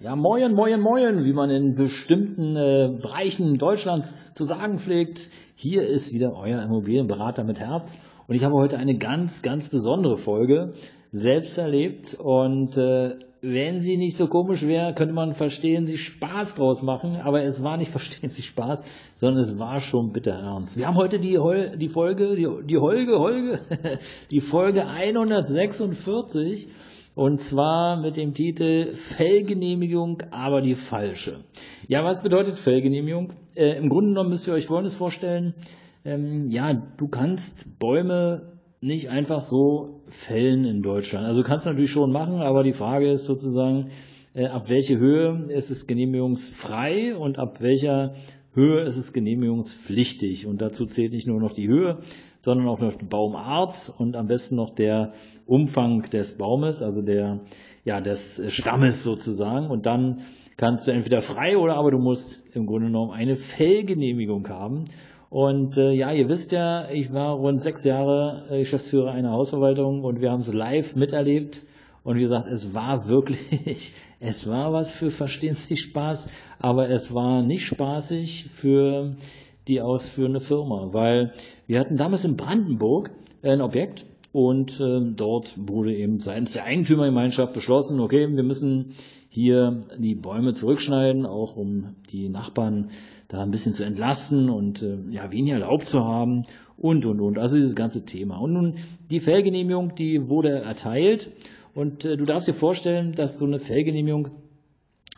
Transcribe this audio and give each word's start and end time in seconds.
Ja, 0.00 0.14
moin, 0.14 0.54
moin, 0.54 0.80
moin, 0.80 1.24
wie 1.24 1.32
man 1.32 1.50
in 1.50 1.74
bestimmten 1.74 2.54
äh, 2.54 3.00
Bereichen 3.02 3.58
Deutschlands 3.58 4.32
zu 4.32 4.44
sagen 4.44 4.78
pflegt. 4.78 5.28
Hier 5.56 5.82
ist 5.82 6.12
wieder 6.12 6.36
euer 6.36 6.62
Immobilienberater 6.62 7.42
mit 7.42 7.58
Herz. 7.58 8.00
Und 8.28 8.36
ich 8.36 8.44
habe 8.44 8.54
heute 8.54 8.78
eine 8.78 8.96
ganz, 8.96 9.42
ganz 9.42 9.68
besondere 9.68 10.16
Folge 10.16 10.74
selbst 11.10 11.58
erlebt. 11.58 12.14
Und 12.16 12.76
äh, 12.76 13.16
wenn 13.40 13.80
sie 13.80 13.96
nicht 13.96 14.16
so 14.16 14.28
komisch 14.28 14.64
wäre, 14.64 14.94
könnte 14.94 15.14
man 15.14 15.34
verstehen, 15.34 15.84
sie 15.84 15.98
Spaß 15.98 16.54
draus 16.54 16.80
machen. 16.80 17.16
Aber 17.16 17.42
es 17.42 17.64
war 17.64 17.76
nicht 17.76 17.90
verstehen 17.98 18.28
sie 18.28 18.42
Spaß, 18.42 18.84
sondern 19.16 19.40
es 19.42 19.58
war 19.58 19.80
schon 19.80 20.12
bitter 20.12 20.34
ernst. 20.34 20.78
Wir 20.78 20.86
haben 20.86 20.96
heute 20.96 21.18
die, 21.18 21.38
Hol 21.38 21.76
die 21.76 21.88
Folge, 21.88 22.36
die, 22.36 22.46
die 22.66 22.78
Holge, 22.78 23.18
Holge, 23.18 23.58
die 24.30 24.40
Folge 24.40 24.86
146. 24.86 26.68
Und 27.18 27.40
zwar 27.40 28.00
mit 28.00 28.16
dem 28.16 28.32
Titel 28.32 28.92
Fellgenehmigung, 28.92 30.22
aber 30.30 30.60
die 30.60 30.74
falsche. 30.74 31.40
Ja, 31.88 32.04
was 32.04 32.22
bedeutet 32.22 32.60
Fellgenehmigung? 32.60 33.32
Äh, 33.56 33.76
Im 33.76 33.88
Grunde 33.88 34.10
genommen 34.10 34.30
müsst 34.30 34.46
ihr 34.46 34.54
euch 34.54 34.66
Folgendes 34.66 34.94
vorstellen. 34.94 35.54
Ähm, 36.04 36.48
ja, 36.48 36.72
du 36.74 37.08
kannst 37.08 37.80
Bäume 37.80 38.52
nicht 38.80 39.10
einfach 39.10 39.40
so 39.40 40.04
fällen 40.06 40.64
in 40.64 40.80
Deutschland. 40.80 41.26
Also 41.26 41.42
kannst 41.42 41.66
du 41.66 41.70
natürlich 41.70 41.90
schon 41.90 42.12
machen, 42.12 42.40
aber 42.40 42.62
die 42.62 42.72
Frage 42.72 43.10
ist 43.10 43.24
sozusagen, 43.24 43.88
äh, 44.34 44.46
ab 44.46 44.68
welche 44.68 45.00
Höhe 45.00 45.46
ist 45.48 45.70
es 45.70 45.88
genehmigungsfrei 45.88 47.16
und 47.16 47.36
ab 47.36 47.60
welcher 47.60 48.12
Höhe 48.54 48.80
ist 48.82 48.96
es 48.96 49.12
genehmigungspflichtig. 49.12 50.46
Und 50.46 50.60
dazu 50.60 50.86
zählt 50.86 51.12
nicht 51.12 51.26
nur 51.26 51.40
noch 51.40 51.52
die 51.52 51.68
Höhe, 51.68 51.98
sondern 52.40 52.68
auch 52.68 52.80
noch 52.80 52.96
die 52.96 53.04
Baumart 53.04 53.92
und 53.98 54.16
am 54.16 54.26
besten 54.26 54.56
noch 54.56 54.70
der 54.70 55.12
Umfang 55.46 56.02
des 56.10 56.36
Baumes, 56.36 56.82
also 56.82 57.02
der, 57.02 57.40
ja, 57.84 58.00
des 58.00 58.42
Stammes 58.48 59.02
sozusagen. 59.02 59.70
Und 59.70 59.86
dann 59.86 60.20
kannst 60.56 60.86
du 60.86 60.92
entweder 60.92 61.20
frei 61.20 61.56
oder 61.56 61.76
aber 61.76 61.90
du 61.90 61.98
musst 61.98 62.42
im 62.54 62.66
Grunde 62.66 62.86
genommen 62.86 63.12
eine 63.12 63.36
Fellgenehmigung 63.36 64.48
haben. 64.48 64.84
Und 65.30 65.76
äh, 65.76 65.92
ja, 65.92 66.10
ihr 66.12 66.28
wisst 66.28 66.52
ja, 66.52 66.88
ich 66.90 67.12
war 67.12 67.34
rund 67.34 67.60
sechs 67.60 67.84
Jahre 67.84 68.46
äh, 68.50 68.58
Geschäftsführer 68.60 69.12
einer 69.12 69.32
Hausverwaltung 69.32 70.02
und 70.02 70.20
wir 70.20 70.30
haben 70.30 70.40
es 70.40 70.52
live 70.52 70.96
miterlebt. 70.96 71.62
Und 72.08 72.16
wie 72.16 72.22
gesagt, 72.22 72.48
es 72.48 72.72
war 72.72 73.06
wirklich, 73.06 73.92
es 74.18 74.48
war 74.48 74.72
was 74.72 74.90
für 74.90 75.10
Verstehen 75.10 75.52
Sie 75.52 75.76
Spaß, 75.76 76.32
aber 76.58 76.88
es 76.88 77.12
war 77.12 77.42
nicht 77.42 77.66
spaßig 77.66 78.48
für 78.50 79.14
die 79.68 79.82
ausführende 79.82 80.40
Firma, 80.40 80.88
weil 80.92 81.34
wir 81.66 81.78
hatten 81.78 81.98
damals 81.98 82.24
in 82.24 82.38
Brandenburg 82.38 83.10
ein 83.42 83.60
Objekt 83.60 84.06
und 84.32 84.80
äh, 84.80 85.00
dort 85.16 85.54
wurde 85.58 85.94
eben 85.94 86.18
seitens 86.18 86.54
der 86.54 86.64
Eigentümergemeinschaft 86.64 87.52
beschlossen, 87.52 88.00
okay, 88.00 88.26
wir 88.26 88.42
müssen 88.42 88.94
hier 89.28 89.82
die 89.98 90.14
Bäume 90.14 90.54
zurückschneiden, 90.54 91.26
auch 91.26 91.56
um 91.56 91.94
die 92.10 92.30
Nachbarn 92.30 92.88
da 93.28 93.42
ein 93.42 93.50
bisschen 93.50 93.74
zu 93.74 93.84
entlasten 93.84 94.48
und 94.48 94.82
äh, 94.82 94.96
ja, 95.10 95.30
weniger 95.30 95.58
Laub 95.58 95.86
zu 95.86 96.00
haben 96.00 96.44
und, 96.78 97.04
und, 97.04 97.20
und. 97.20 97.38
Also 97.38 97.56
dieses 97.56 97.74
ganze 97.74 98.06
Thema. 98.06 98.38
Und 98.38 98.54
nun, 98.54 98.74
die 99.10 99.20
Fellgenehmigung, 99.20 99.94
die 99.94 100.30
wurde 100.30 100.60
erteilt 100.62 101.30
und 101.78 102.04
äh, 102.04 102.16
du 102.16 102.24
darfst 102.24 102.48
dir 102.48 102.54
vorstellen, 102.54 103.12
dass 103.12 103.38
so 103.38 103.46
eine 103.46 103.60
Fellgenehmigung 103.60 104.30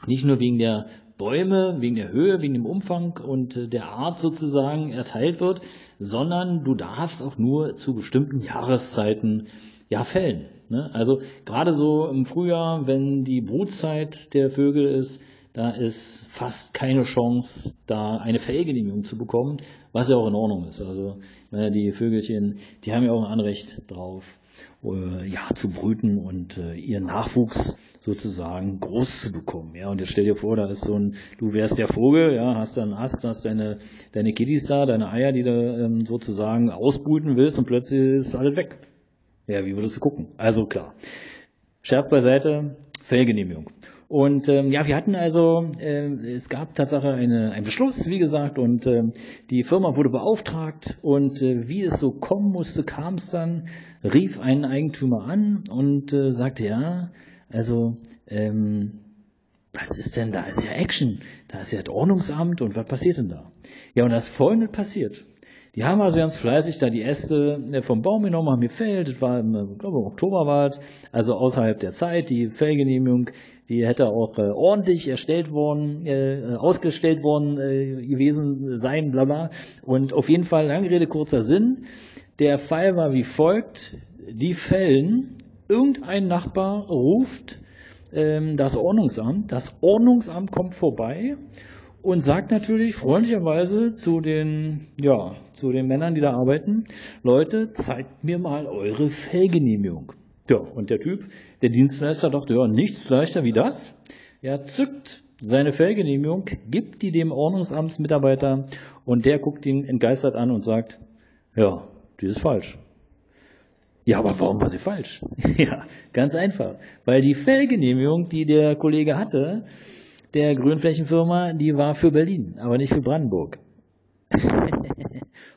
nicht 0.06 0.26
nur 0.26 0.40
wegen 0.40 0.58
der 0.58 0.88
Bäume, 1.16 1.76
wegen 1.80 1.94
der 1.94 2.12
Höhe, 2.12 2.42
wegen 2.42 2.52
dem 2.52 2.66
Umfang 2.66 3.18
und 3.18 3.56
äh, 3.56 3.66
der 3.66 3.86
Art 3.86 4.18
sozusagen 4.18 4.92
erteilt 4.92 5.40
wird, 5.40 5.62
sondern 5.98 6.62
du 6.62 6.74
darfst 6.74 7.22
auch 7.22 7.38
nur 7.38 7.76
zu 7.76 7.94
bestimmten 7.94 8.40
Jahreszeiten 8.40 9.46
ja 9.88 10.02
fällen. 10.02 10.50
Ne? 10.68 10.90
Also 10.92 11.22
gerade 11.46 11.72
so 11.72 12.06
im 12.08 12.26
Frühjahr, 12.26 12.86
wenn 12.86 13.24
die 13.24 13.40
Brutzeit 13.40 14.34
der 14.34 14.50
Vögel 14.50 14.84
ist, 14.84 15.18
da 15.54 15.70
ist 15.70 16.26
fast 16.28 16.74
keine 16.74 17.04
Chance, 17.04 17.74
da 17.86 18.18
eine 18.18 18.38
Fellgenehmigung 18.38 19.04
zu 19.04 19.16
bekommen, 19.16 19.56
was 19.92 20.10
ja 20.10 20.16
auch 20.16 20.28
in 20.28 20.34
Ordnung 20.34 20.66
ist. 20.68 20.82
Also 20.82 21.20
naja, 21.50 21.70
die 21.70 21.90
Vögelchen, 21.92 22.58
die 22.84 22.92
haben 22.92 23.06
ja 23.06 23.12
auch 23.12 23.24
ein 23.24 23.32
Anrecht 23.32 23.80
drauf, 23.90 24.38
äh, 24.82 25.26
ja, 25.26 25.48
zu 25.54 25.70
brüten 25.70 26.18
und 26.18 26.58
äh, 26.58 26.74
ihren 26.74 27.06
Nachwuchs 27.06 27.78
sozusagen 28.00 28.80
groß 28.80 29.22
zu 29.22 29.32
bekommen. 29.32 29.74
Ja, 29.74 29.88
und 29.88 30.00
jetzt 30.00 30.12
stell 30.12 30.24
dir 30.24 30.36
vor, 30.36 30.56
da 30.56 30.66
ist 30.66 30.82
so 30.82 30.98
ein, 30.98 31.16
du 31.38 31.52
wärst 31.52 31.78
der 31.78 31.86
Vogel, 31.86 32.34
ja, 32.34 32.54
hast 32.54 32.76
dann 32.76 32.94
Ast, 32.94 33.24
hast 33.24 33.44
deine, 33.44 33.78
deine 34.12 34.32
Kitties 34.32 34.66
da, 34.66 34.86
deine 34.86 35.10
Eier, 35.10 35.32
die 35.32 35.42
du 35.42 35.50
ähm, 35.50 36.06
sozusagen 36.06 36.70
ausbrüten 36.70 37.36
willst 37.36 37.58
und 37.58 37.66
plötzlich 37.66 38.00
ist 38.00 38.34
alles 38.34 38.56
weg. 38.56 38.78
Ja, 39.46 39.66
wie 39.66 39.76
würdest 39.76 39.96
du 39.96 40.00
gucken? 40.00 40.28
Also 40.38 40.66
klar. 40.66 40.94
Scherz 41.82 42.08
beiseite, 42.08 42.76
Fellgenehmigung. 43.02 43.66
Und 44.10 44.48
ähm, 44.48 44.72
ja, 44.72 44.88
wir 44.88 44.96
hatten 44.96 45.14
also, 45.14 45.70
äh, 45.78 46.08
es 46.32 46.48
gab 46.48 46.74
Tatsache 46.74 47.12
eine, 47.12 47.52
einen 47.52 47.64
Beschluss, 47.64 48.08
wie 48.08 48.18
gesagt, 48.18 48.58
und 48.58 48.84
äh, 48.88 49.04
die 49.50 49.62
Firma 49.62 49.94
wurde 49.94 50.10
beauftragt 50.10 50.98
und 51.00 51.40
äh, 51.42 51.68
wie 51.68 51.84
es 51.84 52.00
so 52.00 52.10
kommen 52.10 52.50
musste, 52.50 52.82
kam 52.82 53.14
es 53.14 53.28
dann, 53.28 53.68
rief 54.02 54.40
einen 54.40 54.64
Eigentümer 54.64 55.26
an 55.28 55.62
und 55.70 56.12
äh, 56.12 56.32
sagte, 56.32 56.66
ja, 56.66 57.12
also, 57.50 57.98
ähm, 58.26 58.98
was 59.72 59.96
ist 59.96 60.16
denn 60.16 60.32
da? 60.32 60.42
Ist 60.42 60.64
ja 60.64 60.72
Action. 60.72 61.20
Da 61.46 61.58
ist 61.58 61.72
ja 61.72 61.80
das 61.80 61.94
Ordnungsamt 61.94 62.62
und 62.62 62.74
was 62.74 62.86
passiert 62.86 63.18
denn 63.18 63.28
da? 63.28 63.52
Ja, 63.94 64.02
und 64.02 64.10
das 64.10 64.26
folgende 64.26 64.66
passiert. 64.66 65.24
Die 65.76 65.84
haben 65.84 66.00
also 66.00 66.18
ganz 66.18 66.36
fleißig 66.36 66.78
da 66.78 66.90
die 66.90 67.02
Äste 67.02 67.60
äh, 67.72 67.82
vom 67.82 68.02
Baum 68.02 68.24
genommen, 68.24 68.50
haben 68.50 68.60
gefällt. 68.60 69.08
Das 69.08 69.22
war 69.22 69.38
im, 69.38 69.54
ich 69.72 69.78
glaube, 69.78 69.98
im 69.98 70.06
Oktober 70.06 70.70
also 71.12 71.34
außerhalb 71.34 71.78
der 71.78 71.92
Zeit. 71.92 72.28
Die 72.28 72.48
Fellgenehmigung, 72.48 73.30
die 73.68 73.86
hätte 73.86 74.08
auch 74.08 74.36
äh, 74.38 74.50
ordentlich 74.50 75.06
erstellt 75.08 75.52
worden, 75.52 76.04
äh, 76.06 76.56
ausgestellt 76.56 77.22
worden 77.22 77.58
äh, 77.60 78.04
gewesen 78.04 78.78
sein, 78.78 79.12
bla 79.12 79.24
bla. 79.24 79.50
Und 79.82 80.12
auf 80.12 80.28
jeden 80.28 80.44
Fall, 80.44 80.66
lange 80.66 80.90
Rede, 80.90 81.06
kurzer 81.06 81.42
Sinn. 81.42 81.84
Der 82.40 82.58
Fall 82.58 82.96
war 82.96 83.12
wie 83.12 83.22
folgt. 83.22 83.96
Die 84.28 84.54
Fällen, 84.54 85.36
irgendein 85.68 86.26
Nachbar 86.26 86.86
ruft 86.88 87.60
ähm, 88.12 88.56
das 88.56 88.76
Ordnungsamt. 88.76 89.52
Das 89.52 89.78
Ordnungsamt 89.82 90.50
kommt 90.50 90.74
vorbei 90.74 91.36
und 92.02 92.20
sagt 92.20 92.50
natürlich 92.50 92.94
freundlicherweise 92.94 93.92
zu 93.96 94.20
den, 94.20 94.86
ja, 95.00 95.34
zu 95.52 95.72
den 95.72 95.86
Männern, 95.86 96.14
die 96.14 96.20
da 96.20 96.32
arbeiten, 96.32 96.84
Leute, 97.22 97.72
zeigt 97.72 98.24
mir 98.24 98.38
mal 98.38 98.66
eure 98.66 99.08
Fellgenehmigung. 99.08 100.12
Ja, 100.48 100.56
und 100.56 100.90
der 100.90 101.00
Typ, 101.00 101.28
der 101.62 101.68
Dienstleister 101.68 102.30
dachte, 102.30 102.54
ja, 102.54 102.66
nichts 102.66 103.08
leichter 103.08 103.44
wie 103.44 103.52
das. 103.52 103.96
Er 104.42 104.64
zückt 104.64 105.22
seine 105.40 105.72
Fellgenehmigung, 105.72 106.46
gibt 106.68 107.02
die 107.02 107.12
dem 107.12 107.32
Ordnungsamtsmitarbeiter 107.32 108.66
und 109.04 109.26
der 109.26 109.38
guckt 109.38 109.64
ihn 109.66 109.84
entgeistert 109.84 110.34
an 110.34 110.50
und 110.50 110.64
sagt, 110.64 110.98
ja, 111.54 111.86
die 112.20 112.26
ist 112.26 112.40
falsch. 112.40 112.78
Ja, 114.04 114.18
aber 114.18 114.38
warum 114.40 114.60
war 114.60 114.68
sie 114.68 114.78
falsch? 114.78 115.20
ja, 115.56 115.84
ganz 116.12 116.34
einfach. 116.34 116.76
Weil 117.04 117.20
die 117.20 117.34
Fellgenehmigung, 117.34 118.28
die 118.28 118.46
der 118.46 118.74
Kollege 118.76 119.16
hatte, 119.16 119.64
der 120.34 120.54
Grünflächenfirma, 120.54 121.52
die 121.52 121.76
war 121.76 121.94
für 121.94 122.10
Berlin, 122.10 122.56
aber 122.58 122.78
nicht 122.78 122.92
für 122.92 123.00
Brandenburg. 123.00 123.58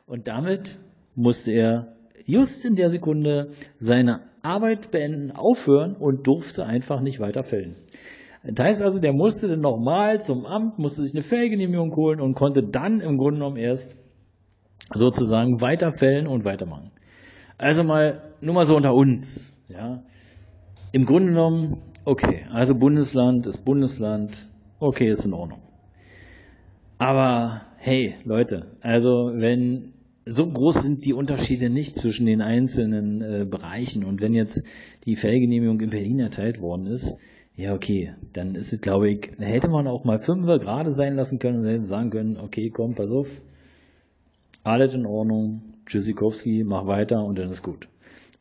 und 0.07 0.27
damit 0.27 0.79
musste 1.15 1.51
er 1.51 1.95
just 2.25 2.65
in 2.65 2.75
der 2.75 2.89
Sekunde 2.89 3.51
seine 3.79 4.21
Arbeit 4.41 4.91
beenden, 4.91 5.31
aufhören 5.31 5.95
und 5.95 6.27
durfte 6.27 6.65
einfach 6.65 7.01
nicht 7.01 7.19
weiter 7.19 7.43
fällen. 7.43 7.75
Das 8.43 8.65
heißt 8.65 8.81
also, 8.81 8.99
der 8.99 9.13
musste 9.13 9.47
dann 9.47 9.61
nochmal 9.61 10.19
zum 10.19 10.45
Amt, 10.45 10.77
musste 10.77 11.03
sich 11.03 11.13
eine 11.13 11.23
Fellgenehmigung 11.23 11.95
holen 11.95 12.19
und 12.19 12.33
konnte 12.33 12.61
dann 12.61 12.99
im 12.99 13.17
Grunde 13.17 13.39
genommen 13.39 13.57
erst 13.57 13.97
sozusagen 14.93 15.61
weiter 15.61 15.93
fällen 15.93 16.27
und 16.27 16.43
weitermachen. 16.43 16.91
Also 17.57 17.83
mal, 17.83 18.33
nur 18.41 18.53
mal 18.53 18.65
so 18.65 18.75
unter 18.75 18.93
uns, 18.93 19.57
ja. 19.69 20.03
Im 20.91 21.05
Grunde 21.05 21.29
genommen, 21.29 21.81
okay, 22.03 22.45
also 22.51 22.75
Bundesland 22.75 23.47
ist 23.47 23.63
Bundesland, 23.63 24.49
okay, 24.83 25.07
ist 25.07 25.25
in 25.25 25.33
Ordnung. 25.33 25.61
Aber 26.97 27.61
hey, 27.77 28.15
Leute, 28.23 28.67
also 28.81 29.31
wenn 29.33 29.93
so 30.25 30.47
groß 30.47 30.75
sind 30.75 31.05
die 31.05 31.13
Unterschiede 31.13 31.69
nicht 31.69 31.95
zwischen 31.95 32.25
den 32.25 32.41
einzelnen 32.41 33.21
äh, 33.21 33.45
Bereichen 33.45 34.05
und 34.05 34.21
wenn 34.21 34.33
jetzt 34.33 34.65
die 35.05 35.15
Fellgenehmigung 35.15 35.81
in 35.81 35.89
Berlin 35.89 36.19
erteilt 36.19 36.61
worden 36.61 36.87
ist, 36.87 37.17
Ja, 37.55 37.75
okay, 37.75 38.13
dann 38.33 38.55
ist 38.55 38.73
es, 38.73 38.81
glaube 38.81 39.11
ich, 39.11 39.31
hätte 39.37 39.69
man 39.69 39.85
auch 39.87 40.05
mal 40.05 40.19
Fünfer 40.19 40.57
gerade 40.57 40.91
sein 40.91 41.15
lassen 41.15 41.37
können 41.37 41.59
und 41.59 41.67
hätte 41.67 41.83
sagen 41.83 42.09
können, 42.09 42.37
okay, 42.37 42.71
komm, 42.71 42.95
pass 42.95 43.11
auf, 43.11 43.41
alles 44.63 44.95
in 44.95 45.05
Ordnung, 45.05 45.61
Tschüssikowski, 45.85 46.63
mach 46.63 46.87
weiter 46.87 47.23
und 47.23 47.37
dann 47.37 47.49
ist 47.51 47.61
gut. 47.61 47.89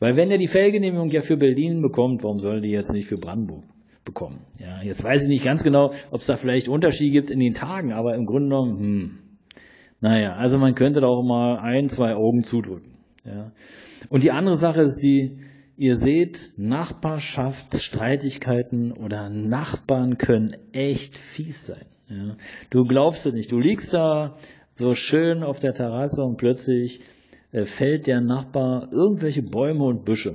Weil 0.01 0.17
wenn 0.17 0.31
er 0.31 0.39
die 0.39 0.49
Fellgenehmigung 0.49 1.11
ja 1.11 1.21
für 1.21 1.37
Berlin 1.37 1.83
bekommt, 1.83 2.23
warum 2.23 2.39
soll 2.39 2.63
die 2.63 2.71
jetzt 2.71 2.93
nicht 2.93 3.07
für 3.07 3.19
Brandenburg 3.19 3.65
bekommen? 4.05 4.41
Ja, 4.59 4.83
jetzt 4.83 5.05
weiß 5.05 5.25
ich 5.25 5.29
nicht 5.29 5.45
ganz 5.45 5.63
genau, 5.63 5.93
ob 6.11 6.21
es 6.21 6.27
da 6.27 6.37
vielleicht 6.37 6.69
Unterschiede 6.69 7.13
gibt 7.13 7.31
in 7.31 7.39
den 7.39 7.55
Tagen, 7.55 7.93
aber 7.93 8.15
im 8.15 8.27
Grunde 8.27 8.49
genommen, 8.49 8.79
hm, 8.79 9.19
naja, 10.01 10.35
also 10.35 10.59
man 10.59 10.75
könnte 10.75 11.01
da 11.01 11.07
auch 11.07 11.23
mal 11.23 11.59
ein, 11.59 11.89
zwei 11.89 12.15
Augen 12.15 12.43
zudrücken. 12.43 12.99
Ja. 13.25 13.53
Und 14.09 14.25
die 14.25 14.33
andere 14.33 14.57
Sache 14.57 14.83
ist 14.83 14.99
die, 14.99 15.39
Ihr 15.77 15.97
seht, 15.97 16.53
Nachbarschaftsstreitigkeiten 16.59 18.93
oder 18.93 19.31
Nachbarn 19.31 20.19
können 20.19 20.55
echt 20.73 21.17
fies 21.17 21.65
sein. 21.67 21.87
Ja. 22.09 22.37
Du 22.71 22.85
glaubst 22.85 23.25
es 23.27 23.33
nicht. 23.33 23.51
Du 23.51 23.59
liegst 23.59 23.95
da 23.95 24.37
so 24.73 24.95
schön 24.95 25.43
auf 25.43 25.59
der 25.61 25.73
Terrasse 25.73 26.23
und 26.23 26.37
plötzlich 26.37 27.01
äh, 27.53 27.65
fällt 27.65 28.07
der 28.07 28.21
Nachbar 28.21 28.91
irgendwelche 28.93 29.43
Bäume 29.43 29.85
und 29.85 30.05
Büsche. 30.05 30.35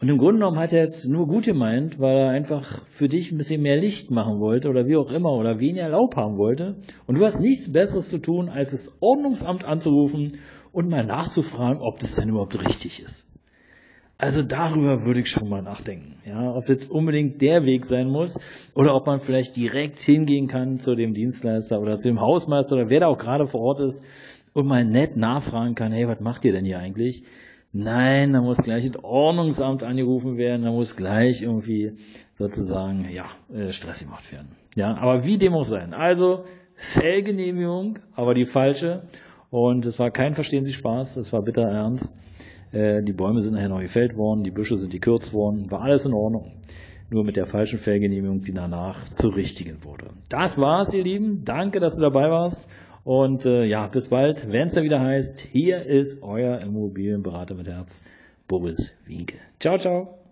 Und 0.00 0.08
im 0.08 0.18
Grunde 0.18 0.40
genommen 0.40 0.58
hat 0.58 0.72
er 0.72 0.82
jetzt 0.82 1.08
nur 1.08 1.26
gut 1.26 1.44
gemeint, 1.44 2.00
weil 2.00 2.16
er 2.16 2.28
einfach 2.30 2.84
für 2.88 3.06
dich 3.06 3.30
ein 3.30 3.38
bisschen 3.38 3.62
mehr 3.62 3.76
Licht 3.76 4.10
machen 4.10 4.40
wollte 4.40 4.68
oder 4.68 4.86
wie 4.86 4.96
auch 4.96 5.10
immer 5.10 5.32
oder 5.32 5.60
weniger 5.60 5.88
Laub 5.88 6.16
haben 6.16 6.36
wollte. 6.36 6.76
Und 7.06 7.18
du 7.18 7.24
hast 7.24 7.40
nichts 7.40 7.72
Besseres 7.72 8.08
zu 8.08 8.18
tun, 8.18 8.48
als 8.48 8.72
das 8.72 8.92
Ordnungsamt 9.00 9.64
anzurufen 9.64 10.38
und 10.72 10.88
mal 10.88 11.06
nachzufragen, 11.06 11.80
ob 11.80 12.00
das 12.00 12.16
denn 12.16 12.28
überhaupt 12.28 12.60
richtig 12.66 13.00
ist. 13.00 13.26
Also 14.16 14.42
darüber 14.42 15.04
würde 15.04 15.20
ich 15.20 15.30
schon 15.30 15.48
mal 15.48 15.62
nachdenken, 15.62 16.16
ja, 16.24 16.54
ob 16.54 16.64
das 16.66 16.86
unbedingt 16.86 17.42
der 17.42 17.64
Weg 17.64 17.84
sein 17.84 18.08
muss 18.08 18.38
oder 18.74 18.94
ob 18.94 19.06
man 19.06 19.18
vielleicht 19.18 19.56
direkt 19.56 20.00
hingehen 20.00 20.46
kann 20.46 20.78
zu 20.78 20.94
dem 20.94 21.14
Dienstleister 21.14 21.80
oder 21.80 21.96
zu 21.96 22.08
dem 22.08 22.20
Hausmeister 22.20 22.76
oder 22.76 22.90
wer 22.90 23.00
da 23.00 23.06
auch 23.08 23.18
gerade 23.18 23.46
vor 23.46 23.60
Ort 23.60 23.80
ist 23.80 24.04
und 24.52 24.66
mal 24.66 24.84
nett 24.84 25.16
nachfragen 25.16 25.74
kann, 25.74 25.90
hey, 25.90 26.06
was 26.06 26.20
macht 26.20 26.44
ihr 26.44 26.52
denn 26.52 26.64
hier 26.64 26.78
eigentlich? 26.78 27.24
Nein, 27.76 28.32
da 28.32 28.40
muss 28.40 28.58
gleich 28.58 28.88
das 28.88 29.02
Ordnungsamt 29.02 29.82
angerufen 29.82 30.36
werden, 30.36 30.62
da 30.62 30.70
muss 30.70 30.94
gleich 30.94 31.42
irgendwie 31.42 31.94
sozusagen, 32.38 33.08
ja, 33.10 33.24
äh, 33.52 33.70
Stress 33.70 34.04
gemacht 34.04 34.32
werden. 34.32 34.50
Ja, 34.76 34.96
aber 34.96 35.24
wie 35.24 35.38
dem 35.38 35.54
auch 35.54 35.64
sein. 35.64 35.92
Also, 35.92 36.44
Fellgenehmigung, 36.76 37.98
aber 38.14 38.34
die 38.34 38.44
falsche. 38.44 39.08
Und 39.50 39.86
es 39.86 39.98
war 39.98 40.12
kein 40.12 40.34
Verstehen 40.34 40.64
Sie 40.64 40.72
Spaß, 40.72 41.16
es 41.16 41.32
war 41.32 41.42
bitter 41.42 41.62
ernst. 41.62 42.16
Äh, 42.70 43.02
die 43.02 43.12
Bäume 43.12 43.40
sind 43.40 43.54
nachher 43.54 43.70
noch 43.70 43.80
gefällt 43.80 44.16
worden, 44.16 44.44
die 44.44 44.52
Büsche 44.52 44.76
sind 44.76 44.92
gekürzt 44.92 45.32
worden, 45.32 45.68
war 45.72 45.82
alles 45.82 46.06
in 46.06 46.14
Ordnung. 46.14 46.52
Nur 47.10 47.24
mit 47.24 47.34
der 47.34 47.46
falschen 47.46 47.80
Fellgenehmigung, 47.80 48.42
die 48.42 48.52
danach 48.52 49.08
zur 49.08 49.34
richtigen 49.34 49.82
wurde. 49.82 50.10
Das 50.28 50.58
war's, 50.58 50.94
ihr 50.94 51.02
Lieben. 51.02 51.44
Danke, 51.44 51.80
dass 51.80 51.96
du 51.96 52.02
dabei 52.02 52.30
warst. 52.30 52.68
Und 53.04 53.44
äh, 53.44 53.64
ja, 53.64 53.86
bis 53.86 54.08
bald, 54.08 54.50
wenn 54.50 54.66
es 54.66 54.72
da 54.72 54.82
wieder 54.82 55.00
heißt, 55.00 55.40
hier 55.40 55.84
ist 55.84 56.22
euer 56.22 56.60
Immobilienberater 56.60 57.54
mit 57.54 57.68
Herz, 57.68 58.04
Boris 58.48 58.96
Winke. 59.06 59.36
Ciao, 59.60 59.78
ciao. 59.78 60.23